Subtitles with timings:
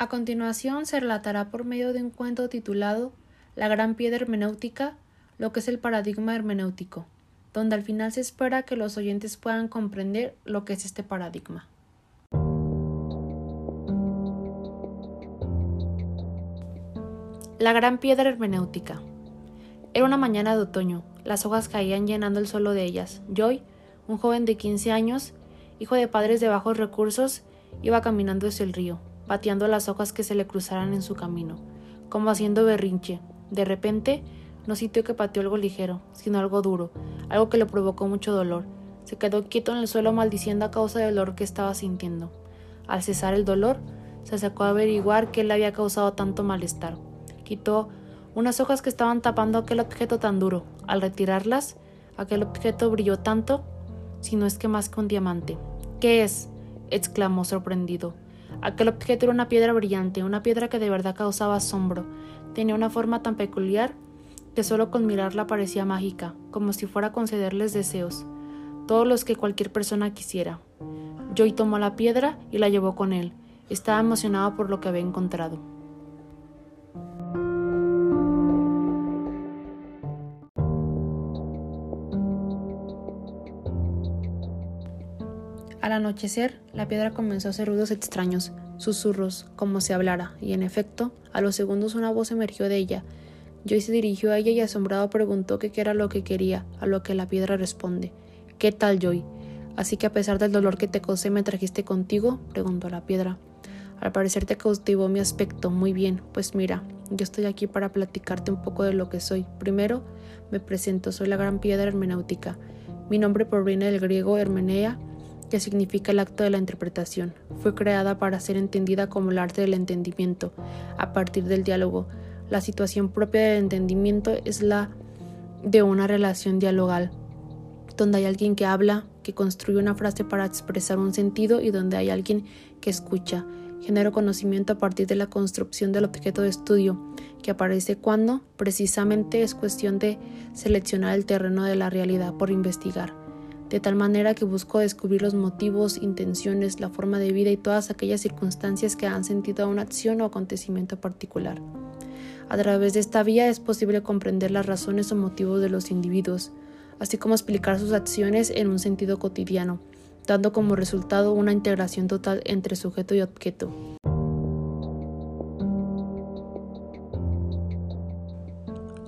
[0.00, 3.10] A continuación se relatará por medio de un cuento titulado
[3.56, 4.94] La gran piedra hermenéutica,
[5.38, 7.04] lo que es el paradigma hermenéutico,
[7.52, 11.66] donde al final se espera que los oyentes puedan comprender lo que es este paradigma.
[17.58, 19.02] La gran piedra hermenéutica.
[19.94, 23.20] Era una mañana de otoño, las hojas caían llenando el suelo de ellas.
[23.34, 23.62] Joy,
[24.06, 25.32] un joven de 15 años,
[25.80, 27.42] hijo de padres de bajos recursos,
[27.82, 31.58] iba caminando hacia el río, pateando las hojas que se le cruzaran en su camino,
[32.08, 33.20] como haciendo berrinche.
[33.50, 34.24] De repente,
[34.66, 36.90] no sintió que pateó algo ligero, sino algo duro,
[37.28, 38.64] algo que le provocó mucho dolor.
[39.04, 42.32] Se quedó quieto en el suelo maldiciendo a causa del dolor que estaba sintiendo.
[42.86, 43.78] Al cesar el dolor,
[44.24, 46.96] se sacó a averiguar qué le había causado tanto malestar.
[47.44, 47.88] Quitó
[48.34, 50.64] unas hojas que estaban tapando aquel objeto tan duro.
[50.86, 51.76] Al retirarlas,
[52.16, 53.64] aquel objeto brilló tanto,
[54.20, 55.56] si no es que más que un diamante.
[56.00, 56.50] ¿Qué es?
[56.90, 58.14] exclamó sorprendido.
[58.60, 62.06] Aquel objeto era una piedra brillante, una piedra que de verdad causaba asombro.
[62.54, 63.92] Tenía una forma tan peculiar
[64.54, 68.26] que solo con mirarla parecía mágica, como si fuera a concederles deseos,
[68.88, 70.58] todos los que cualquier persona quisiera.
[71.36, 73.32] Joy tomó la piedra y la llevó con él.
[73.70, 75.77] Estaba emocionado por lo que había encontrado.
[85.80, 90.62] Al anochecer, la piedra comenzó a hacer ruidos extraños, susurros, como si hablara, y en
[90.62, 93.04] efecto, a los segundos una voz emergió de ella.
[93.64, 97.02] Joy se dirigió a ella y asombrado preguntó qué era lo que quería, a lo
[97.02, 98.12] que la piedra responde.
[98.58, 99.24] ¿Qué tal, Joy?
[99.76, 102.40] Así que a pesar del dolor que te causé, ¿me trajiste contigo?
[102.50, 103.38] preguntó la piedra.
[104.00, 105.70] Al parecer te cautivó mi aspecto.
[105.70, 109.46] Muy bien, pues mira, yo estoy aquí para platicarte un poco de lo que soy.
[109.58, 110.02] Primero,
[110.50, 112.58] me presento, soy la gran piedra hermenéutica.
[113.10, 114.98] Mi nombre proviene del griego hermenea,
[115.48, 117.34] que significa el acto de la interpretación.
[117.62, 120.52] Fue creada para ser entendida como el arte del entendimiento,
[120.96, 122.08] a partir del diálogo.
[122.50, 124.90] La situación propia del entendimiento es la
[125.62, 127.10] de una relación dialogal,
[127.96, 131.96] donde hay alguien que habla, que construye una frase para expresar un sentido y donde
[131.96, 132.44] hay alguien
[132.80, 133.44] que escucha.
[133.80, 136.98] Genero conocimiento a partir de la construcción del objeto de estudio,
[137.42, 140.18] que aparece cuando precisamente es cuestión de
[140.52, 143.27] seleccionar el terreno de la realidad por investigar
[143.70, 147.90] de tal manera que busco descubrir los motivos, intenciones, la forma de vida y todas
[147.90, 151.60] aquellas circunstancias que han sentido a una acción o acontecimiento particular.
[152.48, 156.50] A través de esta vía es posible comprender las razones o motivos de los individuos,
[156.98, 159.80] así como explicar sus acciones en un sentido cotidiano,
[160.26, 163.97] dando como resultado una integración total entre sujeto y objeto.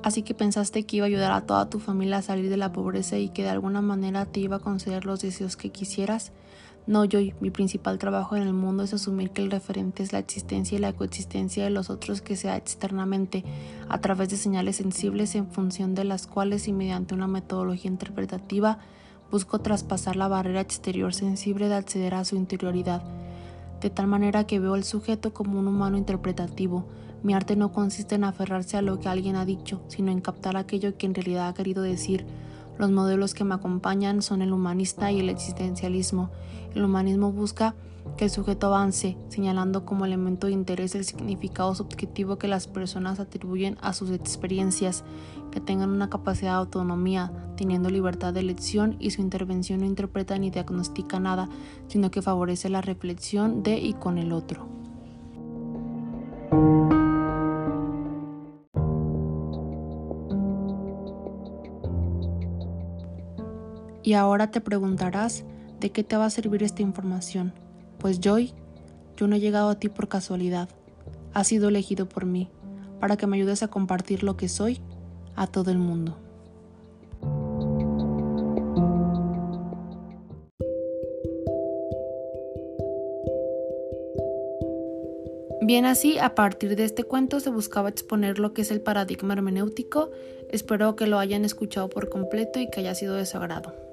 [0.03, 2.73] Así que pensaste que iba a ayudar a toda tu familia a salir de la
[2.73, 6.33] pobreza y que de alguna manera te iba a conceder los deseos que quisieras.
[6.87, 10.19] No, yo, mi principal trabajo en el mundo es asumir que el referente es la
[10.19, 13.45] existencia y la coexistencia de los otros que sea externamente,
[13.89, 18.79] a través de señales sensibles en función de las cuales y mediante una metodología interpretativa
[19.31, 23.03] busco traspasar la barrera exterior sensible de acceder a su interioridad,
[23.81, 26.87] de tal manera que veo al sujeto como un humano interpretativo,
[27.23, 30.57] mi arte no consiste en aferrarse a lo que alguien ha dicho, sino en captar
[30.57, 32.27] aquello que en realidad ha querido decir.
[32.81, 36.31] Los modelos que me acompañan son el humanista y el existencialismo.
[36.75, 37.75] El humanismo busca
[38.17, 43.21] que el sujeto avance, señalando como elemento de interés el significado subjetivo que las personas
[43.21, 45.05] atribuyen a sus experiencias,
[45.51, 50.39] que tengan una capacidad de autonomía, teniendo libertad de elección y su intervención no interpreta
[50.39, 51.51] ni diagnostica nada,
[51.87, 54.80] sino que favorece la reflexión de y con el otro.
[64.03, 65.45] Y ahora te preguntarás
[65.81, 67.53] de qué te va a servir esta información.
[67.99, 68.53] Pues Joy,
[69.17, 70.69] yo no he llegado a ti por casualidad.
[71.35, 72.49] Has sido elegido por mí,
[72.99, 74.81] para que me ayudes a compartir lo que soy
[75.37, 76.17] a todo el mundo.
[85.63, 89.35] Bien así, a partir de este cuento se buscaba exponer lo que es el paradigma
[89.35, 90.11] hermenéutico.
[90.49, 93.90] Espero que lo hayan escuchado por completo y que haya sido de su agrado.